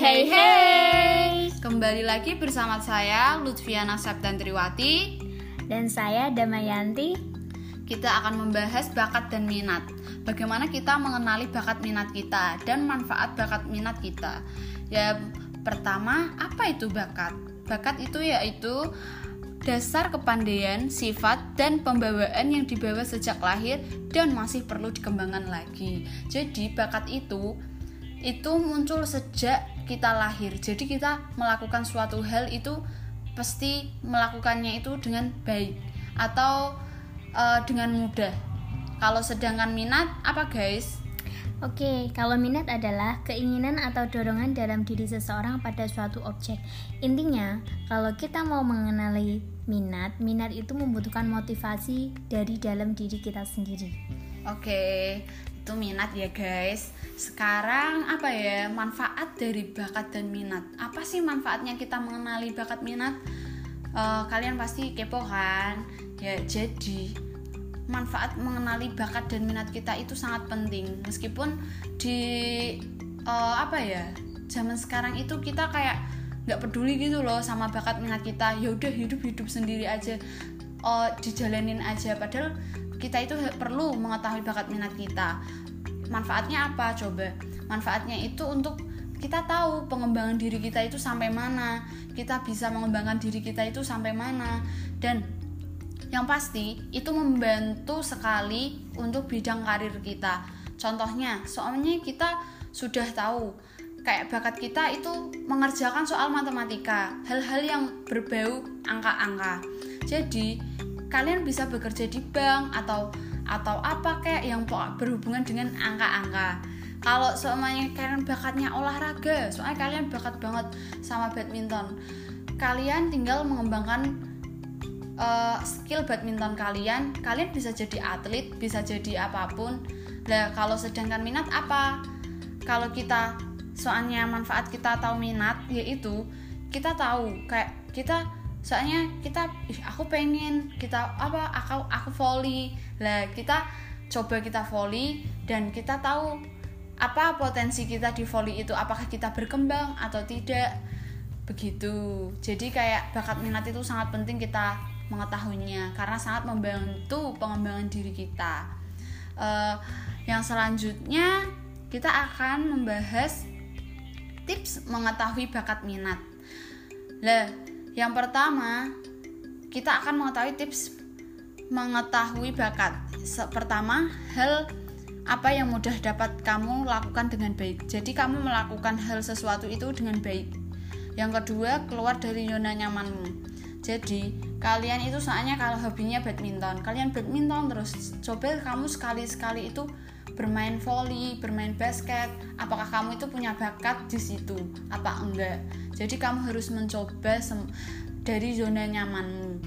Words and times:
hey 0.00 0.24
hey 0.32 1.52
Kembali 1.60 2.00
lagi 2.00 2.32
bersama 2.32 2.80
saya 2.80 3.36
Lutfiana 3.36 4.00
Septantriwati 4.00 5.20
Dan 5.68 5.92
saya 5.92 6.32
Damayanti. 6.32 7.12
Kita 7.84 8.08
akan 8.24 8.40
membahas 8.48 8.88
bakat 8.96 9.28
dan 9.28 9.44
minat. 9.44 9.84
Bagaimana 10.24 10.72
kita 10.72 10.96
mengenali 10.96 11.52
bakat 11.52 11.84
minat 11.84 12.16
kita 12.16 12.56
Dan 12.64 12.88
manfaat 12.88 13.36
bakat 13.36 13.68
minat 13.68 14.00
kita? 14.00 14.40
Ya 14.88 15.20
pertama 15.60 16.32
apa 16.40 16.72
itu 16.72 16.88
bakat? 16.88 17.36
Bakat 17.68 18.00
itu 18.00 18.24
yaitu 18.24 18.72
dasar 19.60 20.08
kepandaian, 20.08 20.88
sifat, 20.88 21.60
dan 21.60 21.84
pembawaan 21.84 22.48
yang 22.48 22.64
dibawa 22.64 23.04
sejak 23.04 23.36
lahir 23.44 23.84
dan 24.08 24.32
masih 24.32 24.64
perlu 24.64 24.88
dikembangkan 24.88 25.52
lagi. 25.52 26.08
Jadi 26.32 26.72
bakat 26.72 27.12
itu 27.12 27.60
itu 28.20 28.52
muncul 28.60 29.02
sejak 29.04 29.64
kita 29.88 30.12
lahir. 30.14 30.54
Jadi 30.60 30.86
kita 30.86 31.34
melakukan 31.34 31.82
suatu 31.82 32.20
hal 32.22 32.52
itu 32.52 32.78
pasti 33.34 33.88
melakukannya 34.04 34.78
itu 34.78 34.94
dengan 35.00 35.32
baik 35.48 35.74
atau 36.20 36.76
uh, 37.32 37.60
dengan 37.64 37.90
mudah. 37.96 38.32
Kalau 39.00 39.24
sedangkan 39.24 39.72
minat 39.72 40.12
apa 40.22 40.52
guys? 40.52 41.00
Oke, 41.60 42.08
kalau 42.16 42.40
minat 42.40 42.72
adalah 42.72 43.20
keinginan 43.20 43.76
atau 43.76 44.08
dorongan 44.08 44.56
dalam 44.56 44.80
diri 44.80 45.04
seseorang 45.04 45.60
pada 45.60 45.84
suatu 45.84 46.24
objek. 46.24 46.56
Intinya, 47.04 47.60
kalau 47.84 48.16
kita 48.16 48.40
mau 48.40 48.64
mengenali 48.64 49.44
minat, 49.68 50.16
minat 50.24 50.56
itu 50.56 50.72
membutuhkan 50.72 51.28
motivasi 51.28 52.16
dari 52.32 52.56
dalam 52.56 52.96
diri 52.96 53.20
kita 53.20 53.44
sendiri. 53.44 53.92
Oke, 54.48 55.20
itu 55.70 55.78
minat 55.78 56.10
ya 56.18 56.26
guys. 56.34 56.90
Sekarang 57.14 58.02
apa 58.10 58.26
ya 58.26 58.66
manfaat 58.66 59.38
dari 59.38 59.70
bakat 59.70 60.10
dan 60.10 60.34
minat? 60.34 60.66
Apa 60.82 61.06
sih 61.06 61.22
manfaatnya 61.22 61.78
kita 61.78 62.02
mengenali 62.02 62.50
bakat 62.50 62.82
minat? 62.82 63.14
Uh, 63.94 64.26
kalian 64.26 64.58
pasti 64.58 64.98
kepo 64.98 65.22
kan? 65.22 65.86
Ya 66.18 66.42
jadi 66.42 67.14
manfaat 67.86 68.34
mengenali 68.34 68.90
bakat 68.98 69.30
dan 69.30 69.46
minat 69.46 69.70
kita 69.70 69.94
itu 69.94 70.18
sangat 70.18 70.50
penting 70.50 70.90
meskipun 71.06 71.54
di 72.02 72.18
uh, 73.22 73.62
apa 73.62 73.78
ya 73.78 74.10
zaman 74.50 74.74
sekarang 74.74 75.14
itu 75.14 75.38
kita 75.38 75.70
kayak 75.70 76.02
nggak 76.50 76.66
peduli 76.66 76.98
gitu 76.98 77.22
loh 77.22 77.38
sama 77.38 77.70
bakat 77.70 78.02
minat 78.02 78.26
kita 78.26 78.58
ya 78.58 78.74
udah 78.74 78.90
hidup 78.90 79.22
hidup 79.22 79.46
sendiri 79.46 79.86
aja 79.86 80.18
uh, 80.82 81.10
dijalanin 81.18 81.82
aja 81.82 82.14
padahal 82.14 82.54
kita 83.00 83.24
itu 83.24 83.34
perlu 83.56 83.96
mengetahui 83.96 84.44
bakat 84.44 84.68
minat 84.68 84.92
kita. 84.94 85.40
Manfaatnya 86.12 86.70
apa? 86.70 86.92
Coba. 86.92 87.32
Manfaatnya 87.66 88.20
itu 88.20 88.44
untuk 88.44 88.76
kita 89.16 89.44
tahu 89.48 89.88
pengembangan 89.88 90.36
diri 90.36 90.60
kita 90.60 90.84
itu 90.84 91.00
sampai 91.00 91.32
mana. 91.32 91.88
Kita 92.12 92.44
bisa 92.44 92.68
mengembangkan 92.68 93.16
diri 93.16 93.40
kita 93.40 93.64
itu 93.64 93.80
sampai 93.80 94.12
mana. 94.12 94.60
Dan 95.00 95.24
yang 96.12 96.28
pasti 96.28 96.76
itu 96.90 97.08
membantu 97.14 98.04
sekali 98.04 98.84
untuk 99.00 99.30
bidang 99.30 99.64
karir 99.64 99.94
kita. 100.04 100.44
Contohnya, 100.76 101.40
soalnya 101.46 102.00
kita 102.02 102.40
sudah 102.74 103.06
tahu 103.12 103.54
kayak 104.00 104.32
bakat 104.32 104.56
kita 104.56 104.90
itu 104.96 105.28
mengerjakan 105.44 106.08
soal 106.08 106.32
matematika, 106.32 107.12
hal-hal 107.28 107.60
yang 107.60 107.82
berbau 108.08 108.64
angka-angka. 108.88 109.60
Jadi, 110.08 110.56
kalian 111.10 111.42
bisa 111.42 111.66
bekerja 111.66 112.06
di 112.06 112.22
bank 112.22 112.72
atau 112.72 113.10
atau 113.50 113.82
apa 113.82 114.22
kayak 114.22 114.46
yang 114.46 114.62
berhubungan 114.96 115.42
dengan 115.42 115.74
angka-angka. 115.74 116.62
Kalau 117.02 117.34
soalnya 117.34 117.90
kalian 117.96 118.22
bakatnya 118.22 118.70
olahraga, 118.70 119.50
soalnya 119.50 119.76
kalian 119.76 120.06
bakat 120.12 120.38
banget 120.38 120.66
sama 121.02 121.32
badminton, 121.32 121.98
kalian 122.60 123.10
tinggal 123.10 123.42
mengembangkan 123.42 124.14
uh, 125.18 125.58
skill 125.66 126.06
badminton 126.06 126.54
kalian. 126.54 127.10
Kalian 127.24 127.50
bisa 127.50 127.74
jadi 127.74 127.98
atlet 128.04 128.52
bisa 128.56 128.84
jadi 128.84 129.26
apa 129.26 129.50
pun. 129.56 129.82
Nah 130.28 130.54
kalau 130.54 130.78
sedangkan 130.78 131.24
minat 131.24 131.48
apa? 131.50 132.04
Kalau 132.62 132.92
kita 132.92 133.34
soalnya 133.74 134.28
manfaat 134.28 134.68
kita 134.68 135.00
tahu 135.00 135.16
minat 135.16 135.56
yaitu 135.72 136.28
kita 136.68 136.92
tahu 136.94 137.48
kayak 137.48 137.72
kita 137.96 138.28
soalnya 138.60 139.08
kita 139.24 139.48
aku 139.88 140.04
pengen 140.06 140.68
kita 140.76 141.16
apa 141.16 141.48
aku 141.48 141.80
aku 141.88 142.10
volley 142.12 142.76
lah 143.00 143.24
kita 143.32 143.64
coba 144.12 144.44
kita 144.44 144.60
volley 144.68 145.24
dan 145.48 145.72
kita 145.72 145.96
tahu 146.04 146.36
apa 147.00 147.40
potensi 147.40 147.88
kita 147.88 148.12
di 148.12 148.28
volley 148.28 148.60
itu 148.60 148.76
apakah 148.76 149.08
kita 149.08 149.32
berkembang 149.32 149.96
atau 149.96 150.20
tidak 150.28 150.76
begitu 151.48 152.28
jadi 152.44 152.66
kayak 152.68 153.02
bakat 153.16 153.40
minat 153.40 153.64
itu 153.64 153.80
sangat 153.80 154.12
penting 154.12 154.36
kita 154.36 154.76
mengetahuinya 155.10 155.92
karena 155.98 156.16
sangat 156.16 156.46
membantu 156.46 157.34
pengembangan 157.36 157.90
diri 157.90 158.14
kita. 158.14 158.70
Uh, 159.34 159.74
yang 160.24 160.40
selanjutnya 160.40 161.44
kita 161.90 162.06
akan 162.06 162.78
membahas 162.78 163.44
tips 164.46 164.86
mengetahui 164.86 165.50
bakat 165.50 165.82
minat. 165.82 166.22
Lah, 167.20 167.50
yang 167.94 168.14
pertama 168.14 168.90
kita 169.70 170.02
akan 170.02 170.14
mengetahui 170.24 170.54
tips 170.58 170.98
mengetahui 171.70 172.50
bakat. 172.50 172.98
Pertama, 173.54 174.10
hal 174.34 174.66
apa 175.22 175.54
yang 175.54 175.70
mudah 175.70 175.94
dapat 176.02 176.42
kamu 176.42 176.82
lakukan 176.82 177.30
dengan 177.30 177.54
baik. 177.54 177.86
Jadi 177.86 178.10
kamu 178.10 178.42
melakukan 178.42 178.98
hal 178.98 179.22
sesuatu 179.22 179.70
itu 179.70 179.86
dengan 179.94 180.18
baik. 180.18 180.50
Yang 181.14 181.30
kedua, 181.38 181.86
keluar 181.86 182.18
dari 182.18 182.50
zona 182.50 182.74
nyamanmu 182.74 183.50
jadi 183.80 184.30
kalian 184.60 185.08
itu 185.08 185.16
soalnya 185.18 185.56
kalau 185.56 185.80
hobinya 185.80 186.20
badminton 186.20 186.84
kalian 186.84 187.10
badminton 187.10 187.72
terus 187.72 188.14
coba 188.20 188.60
kamu 188.60 188.86
sekali-sekali 188.86 189.72
itu 189.72 189.88
bermain 190.40 190.80
volley 190.80 191.36
bermain 191.36 191.76
basket 191.76 192.32
apakah 192.56 192.88
kamu 192.88 193.20
itu 193.20 193.28
punya 193.28 193.52
bakat 193.60 194.00
di 194.08 194.16
situ 194.16 194.56
apa 194.88 195.20
enggak 195.20 195.60
jadi 195.92 196.16
kamu 196.16 196.48
harus 196.48 196.72
mencoba 196.72 197.36
dari 198.24 198.56
zona 198.56 198.88
nyamanmu 198.88 199.60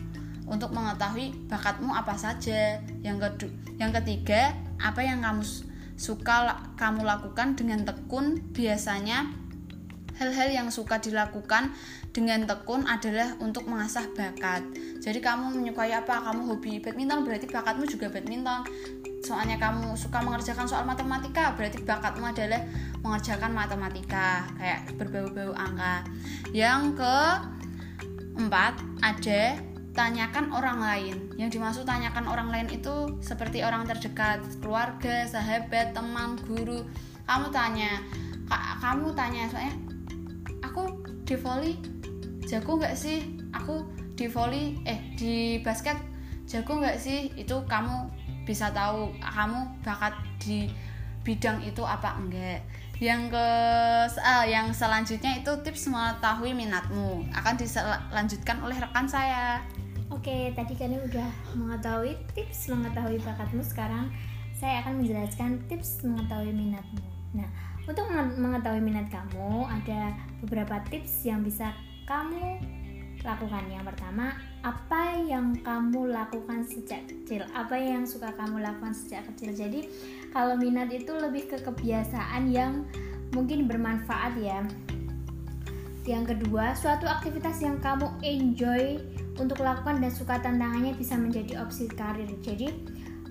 untuk 0.49 0.73
mengetahui 0.73 1.45
bakatmu 1.45 1.93
apa 1.93 2.17
saja 2.17 2.81
yang 3.05 3.21
kedua 3.21 3.53
yang 3.77 3.93
ketiga 4.01 4.57
apa 4.81 5.05
yang 5.05 5.21
kamu 5.21 5.45
suka 5.93 6.57
kamu 6.73 7.05
lakukan 7.05 7.53
dengan 7.53 7.85
tekun 7.85 8.41
biasanya 8.57 9.29
hal-hal 10.17 10.49
yang 10.49 10.67
suka 10.73 10.97
dilakukan 10.97 11.69
dengan 12.13 12.45
tekun 12.45 12.85
adalah 12.85 13.33
untuk 13.41 13.65
mengasah 13.65 14.05
bakat. 14.13 14.61
Jadi 15.01 15.17
kamu 15.17 15.57
menyukai 15.57 15.89
apa? 15.89 16.21
Kamu 16.21 16.53
hobi 16.53 16.77
badminton 16.77 17.25
berarti 17.25 17.49
bakatmu 17.49 17.89
juga 17.89 18.13
badminton. 18.13 18.61
Soalnya 19.23 19.55
kamu 19.55 19.95
suka 19.95 20.19
mengerjakan 20.19 20.67
soal 20.67 20.83
matematika, 20.83 21.55
berarti 21.55 21.79
bakatmu 21.81 22.27
adalah 22.27 22.59
mengerjakan 22.99 23.55
matematika, 23.55 24.43
kayak 24.59 24.91
berbau-bau 24.99 25.55
angka. 25.55 26.03
Yang 26.51 26.99
keempat 26.99 28.75
ada 28.99 29.55
tanyakan 29.95 30.51
orang 30.51 30.83
lain. 30.83 31.15
Yang 31.39 31.55
dimaksud 31.57 31.87
tanyakan 31.87 32.27
orang 32.27 32.51
lain 32.51 32.67
itu 32.67 33.15
seperti 33.23 33.63
orang 33.63 33.87
terdekat, 33.87 34.43
keluarga, 34.59 35.23
sahabat, 35.23 35.95
teman, 35.95 36.35
guru. 36.43 36.83
Kamu 37.23 37.47
tanya, 37.55 38.03
kamu 38.83 39.15
tanya 39.15 39.47
soalnya 39.47 39.75
aku 40.63 40.99
di 41.23 41.35
volley 41.39 41.79
jago 42.43 42.75
nggak 42.77 42.95
sih 42.97 43.23
aku 43.55 43.87
di 44.13 44.27
volley 44.27 44.77
eh 44.83 44.99
di 45.15 45.57
basket 45.63 45.97
jago 46.45 46.83
nggak 46.83 46.99
sih 46.99 47.31
itu 47.39 47.55
kamu 47.65 48.11
bisa 48.43 48.71
tahu 48.71 49.11
kamu 49.19 49.59
bakat 49.83 50.13
di 50.39 50.67
bidang 51.23 51.63
itu 51.63 51.81
apa 51.83 52.19
enggak. 52.19 52.59
Yang 53.01 53.35
ke 53.35 53.47
uh, 54.21 54.45
yang 54.47 54.71
selanjutnya 54.71 55.41
itu 55.43 55.51
tips 55.65 55.91
mengetahui 55.91 56.55
minatmu 56.55 57.25
akan 57.35 57.53
dilanjutkan 57.57 58.57
oleh 58.63 58.77
rekan 58.79 59.07
saya. 59.09 59.59
Oke 60.13 60.53
tadi 60.53 60.77
kalian 60.77 61.03
udah 61.09 61.29
mengetahui 61.57 62.15
tips 62.37 62.69
mengetahui 62.69 63.17
bakatmu. 63.23 63.65
Sekarang 63.65 64.13
saya 64.53 64.85
akan 64.85 65.03
menjelaskan 65.03 65.59
tips 65.67 66.05
mengetahui 66.05 66.53
minatmu. 66.53 67.03
Nah 67.33 67.49
untuk 67.83 68.07
mengetahui 68.13 68.79
minat 68.79 69.11
kamu 69.11 69.67
ada 69.67 70.15
beberapa 70.39 70.79
tips 70.87 71.27
yang 71.27 71.43
bisa 71.43 71.75
kamu 72.07 72.61
lakukan. 73.25 73.63
Yang 73.67 73.83
pertama 73.91 74.37
apa 74.63 75.19
yang 75.27 75.59
kamu 75.59 76.15
lakukan 76.15 76.63
sejak 76.63 77.03
kecil? 77.11 77.43
Apa 77.51 77.75
yang 77.75 78.07
suka 78.07 78.31
kamu 78.39 78.63
lakukan 78.63 78.95
sejak 78.95 79.27
kecil? 79.31 79.51
Jadi 79.51 79.91
kalau 80.31 80.55
minat 80.55 80.87
itu 80.87 81.11
lebih 81.11 81.51
ke 81.51 81.59
kebiasaan 81.59 82.47
yang 82.47 82.87
mungkin 83.35 83.67
bermanfaat 83.67 84.39
ya. 84.39 84.63
Yang 86.07 86.35
kedua 86.35 86.75
suatu 86.79 87.07
aktivitas 87.11 87.59
yang 87.59 87.75
kamu 87.83 88.07
enjoy 88.23 89.03
untuk 89.35 89.59
lakukan 89.59 89.99
dan 89.99 90.11
suka 90.15 90.39
tantangannya 90.39 90.95
bisa 90.95 91.19
menjadi 91.19 91.59
opsi 91.59 91.91
karir. 91.91 92.31
Jadi 92.39 92.71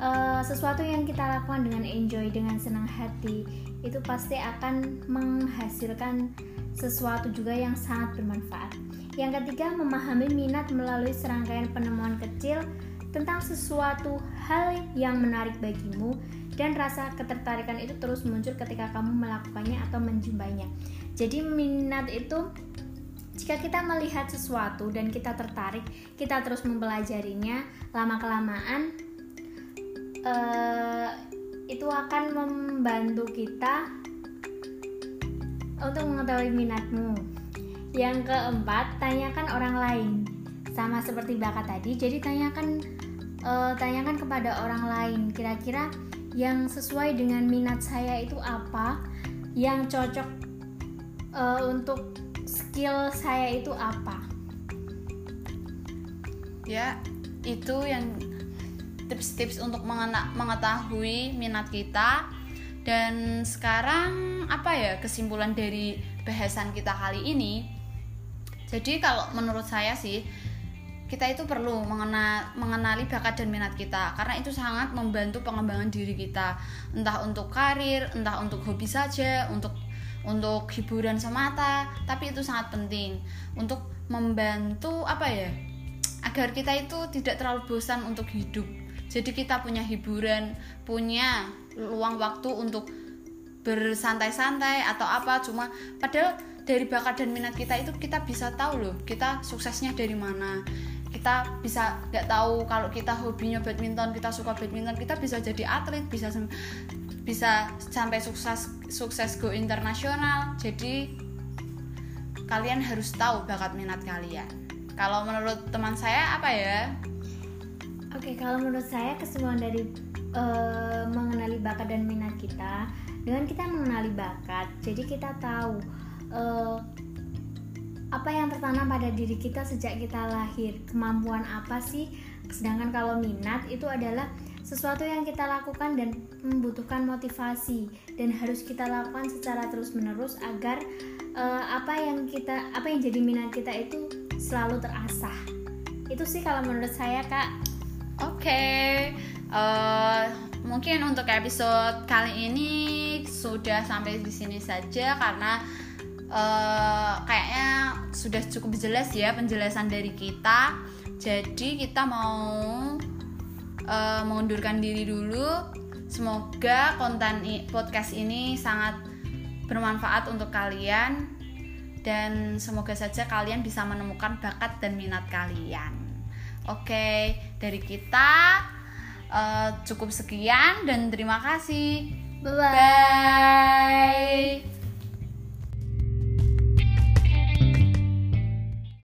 uh, 0.05 0.45
sesuatu 0.45 0.85
yang 0.85 1.09
kita 1.09 1.21
lakukan 1.21 1.65
dengan 1.65 1.85
enjoy 1.89 2.29
dengan 2.29 2.61
senang 2.61 2.85
hati 2.85 3.49
itu 3.81 3.99
pasti 4.05 4.37
akan 4.37 5.01
menghasilkan 5.09 6.29
sesuatu 6.77 7.29
juga 7.33 7.53
yang 7.53 7.77
sangat 7.77 8.17
bermanfaat. 8.17 8.73
Yang 9.17 9.45
ketiga, 9.45 9.77
memahami 9.77 10.33
minat 10.33 10.73
melalui 10.73 11.13
serangkaian 11.13 11.69
penemuan 11.71 12.17
kecil 12.17 12.65
tentang 13.13 13.45
sesuatu 13.45 14.17
hal 14.49 14.81
yang 14.97 15.21
menarik 15.21 15.53
bagimu 15.61 16.17
dan 16.57 16.73
rasa 16.73 17.13
ketertarikan 17.17 17.77
itu 17.77 17.93
terus 18.01 18.25
muncul 18.25 18.57
ketika 18.57 18.89
kamu 18.97 19.13
melakukannya 19.13 19.77
atau 19.89 20.01
menjumpainya. 20.01 20.69
Jadi 21.13 21.45
minat 21.45 22.09
itu 22.09 22.49
jika 23.37 23.61
kita 23.61 23.81
melihat 23.85 24.29
sesuatu 24.29 24.93
dan 24.93 25.09
kita 25.09 25.33
tertarik, 25.37 25.85
kita 26.21 26.45
terus 26.45 26.65
mempelajarinya, 26.65 27.65
lama 27.97 28.17
kelamaan 28.21 28.93
uh, 30.25 31.11
itu 31.69 31.89
akan 31.89 32.25
membantu 32.37 33.25
kita 33.33 34.02
untuk 35.83 36.07
mengetahui 36.07 36.51
minatmu. 36.55 37.19
Yang 37.93 38.31
keempat, 38.31 38.97
tanyakan 39.03 39.47
orang 39.53 39.77
lain. 39.77 40.11
Sama 40.73 41.05
seperti 41.05 41.37
bakat 41.37 41.69
tadi, 41.69 41.99
jadi 42.01 42.17
tanyakan 42.17 42.81
uh, 43.45 43.77
tanyakan 43.77 44.17
kepada 44.17 44.65
orang 44.65 44.85
lain 44.89 45.21
kira-kira 45.29 45.93
yang 46.33 46.65
sesuai 46.65 47.13
dengan 47.13 47.45
minat 47.45 47.85
saya 47.85 48.25
itu 48.25 48.41
apa, 48.41 49.05
yang 49.53 49.85
cocok 49.85 50.25
uh, 51.37 51.61
untuk 51.69 52.17
skill 52.49 53.13
saya 53.13 53.61
itu 53.61 53.69
apa. 53.77 54.17
Ya, 56.65 56.97
itu 57.45 57.85
yang 57.85 58.17
tips-tips 59.13 59.61
untuk 59.61 59.85
mengetahui 59.85 61.37
minat 61.37 61.69
kita 61.69 62.33
dan 62.83 63.47
sekarang 63.47 64.43
apa 64.51 64.75
ya 64.75 64.93
kesimpulan 64.99 65.55
dari 65.55 66.03
bahasan 66.27 66.75
kita 66.75 66.91
kali 66.91 67.23
ini? 67.31 67.63
Jadi 68.67 68.99
kalau 68.99 69.31
menurut 69.37 69.63
saya 69.63 69.95
sih 69.95 70.27
kita 71.07 71.29
itu 71.29 71.45
perlu 71.45 71.85
mengenal, 71.85 72.57
mengenali 72.57 73.05
bakat 73.05 73.45
dan 73.45 73.53
minat 73.53 73.77
kita. 73.77 74.17
Karena 74.17 74.41
itu 74.41 74.49
sangat 74.49 74.97
membantu 74.97 75.45
pengembangan 75.45 75.93
diri 75.93 76.17
kita. 76.17 76.57
Entah 76.97 77.21
untuk 77.23 77.53
karir 77.53 78.09
entah 78.17 78.41
untuk 78.41 78.65
hobi 78.65 78.89
saja 78.89 79.47
untuk 79.53 79.77
untuk 80.25 80.67
hiburan 80.73 81.21
semata. 81.21 81.87
Tapi 82.09 82.33
itu 82.35 82.41
sangat 82.41 82.73
penting. 82.73 83.21
Untuk 83.55 83.93
membantu 84.09 85.07
apa 85.07 85.29
ya 85.31 85.53
agar 86.27 86.51
kita 86.51 86.73
itu 86.75 86.99
tidak 87.13 87.39
terlalu 87.39 87.67
bosan 87.69 88.03
untuk 88.09 88.27
hidup 88.33 88.82
jadi 89.13 89.31
kita 89.37 89.61
punya 89.61 89.85
hiburan 89.85 90.57
punya 90.89 91.45
luang 91.77 92.17
waktu 92.17 92.49
untuk 92.49 92.89
bersantai-santai 93.61 94.89
atau 94.89 95.05
apa. 95.05 95.45
Cuma 95.45 95.69
padahal 96.01 96.41
dari 96.65 96.89
bakat 96.89 97.21
dan 97.21 97.37
minat 97.37 97.53
kita 97.53 97.77
itu 97.77 97.93
kita 98.01 98.25
bisa 98.25 98.55
tahu 98.57 98.81
loh 98.81 98.97
kita 99.05 99.45
suksesnya 99.45 99.93
dari 99.93 100.17
mana. 100.17 100.65
Kita 101.13 101.61
bisa 101.61 102.01
nggak 102.09 102.25
tahu 102.25 102.65
kalau 102.65 102.89
kita 102.89 103.13
hobinya 103.13 103.61
badminton 103.61 104.17
kita 104.17 104.33
suka 104.33 104.57
badminton 104.57 104.97
kita 104.97 105.21
bisa 105.21 105.45
jadi 105.45 105.69
atlet 105.69 106.09
bisa 106.09 106.33
bisa 107.23 107.69
sampai 107.79 108.17
sukses 108.17 108.73
sukses 108.89 109.37
go 109.37 109.53
internasional. 109.53 110.57
Jadi 110.57 111.21
kalian 112.49 112.81
harus 112.81 113.13
tahu 113.13 113.45
bakat 113.45 113.77
minat 113.77 114.01
kalian. 114.09 114.49
Kalau 114.97 115.29
menurut 115.29 115.69
teman 115.69 115.93
saya 116.01 116.41
apa 116.41 116.49
ya 116.49 116.79
oke 118.17 118.31
kalau 118.37 118.61
menurut 118.61 118.87
saya 118.87 119.17
kesemuan 119.17 119.61
dari 119.61 119.89
uh, 120.37 121.09
mengenali 121.13 121.61
bakat 121.61 121.89
dan 121.89 122.05
minat 122.09 122.37
kita 122.37 122.89
dengan 123.23 123.45
kita 123.47 123.65
mengenali 123.69 124.11
bakat 124.13 124.67
jadi 124.85 125.03
kita 125.07 125.31
tahu 125.41 125.81
uh, 126.33 126.81
apa 128.13 128.29
yang 128.29 128.53
tertanam 128.53 128.93
pada 128.93 129.09
diri 129.09 129.41
kita 129.41 129.65
sejak 129.65 129.97
kita 129.97 130.21
lahir 130.29 130.77
kemampuan 130.85 131.49
apa 131.49 131.81
sih? 131.81 132.13
Sedangkan 132.53 132.93
kalau 132.93 133.17
minat 133.25 133.65
itu 133.73 133.89
adalah 133.89 134.29
sesuatu 134.61 135.01
yang 135.01 135.25
kita 135.25 135.49
lakukan 135.49 135.97
dan 135.97 136.21
membutuhkan 136.45 137.09
motivasi 137.09 137.89
dan 138.21 138.29
harus 138.37 138.61
kita 138.63 138.85
lakukan 138.85 139.33
secara 139.33 139.65
terus 139.73 139.97
menerus 139.97 140.37
agar 140.45 140.85
uh, 141.35 141.65
apa 141.73 141.97
yang 141.97 142.29
kita 142.29 142.69
apa 142.77 142.85
yang 142.85 143.01
jadi 143.01 143.19
minat 143.25 143.49
kita 143.49 143.73
itu 143.73 144.13
selalu 144.37 144.77
terasah. 144.85 145.39
Itu 146.13 146.29
sih 146.29 146.45
kalau 146.45 146.69
menurut 146.69 146.93
saya 146.93 147.25
kak 147.25 147.49
oke 148.23 148.39
okay. 148.39 149.13
uh, 149.51 149.59
eh, 149.59 150.25
mungkin 150.63 151.03
untuk 151.03 151.27
episode 151.27 152.07
kali 152.07 152.49
ini 152.51 152.71
sudah 153.27 153.83
sampai 153.83 154.23
di 154.23 154.31
sini 154.31 154.63
saja 154.63 155.19
karena 155.19 155.59
uh, 156.31 157.15
kayaknya 157.27 157.69
sudah 158.15 158.43
cukup 158.47 158.79
jelas 158.79 159.11
ya 159.13 159.35
penjelasan 159.35 159.91
dari 159.91 160.15
kita. 160.15 160.79
Jadi 161.19 161.87
kita 161.87 162.03
mau 162.07 162.99
uh, 163.87 164.23
mengundurkan 164.27 164.79
diri 164.79 165.07
dulu. 165.07 165.75
Semoga 166.07 167.01
konten 167.01 167.41
podcast 167.73 168.13
ini 168.13 168.55
sangat 168.55 169.01
bermanfaat 169.65 170.29
untuk 170.29 170.53
kalian 170.53 171.33
dan 172.05 172.61
semoga 172.61 172.93
saja 172.93 173.25
kalian 173.25 173.65
bisa 173.65 173.87
menemukan 173.87 174.37
bakat 174.43 174.77
dan 174.83 174.99
minat 174.99 175.25
kalian. 175.33 176.02
Oke, 176.71 177.35
dari 177.59 177.83
kita 177.83 178.63
uh, 179.27 179.71
cukup 179.83 180.15
sekian 180.15 180.87
dan 180.87 181.11
terima 181.11 181.43
kasih. 181.43 182.15
-bye. 182.43 182.63
Bye. 184.63 184.82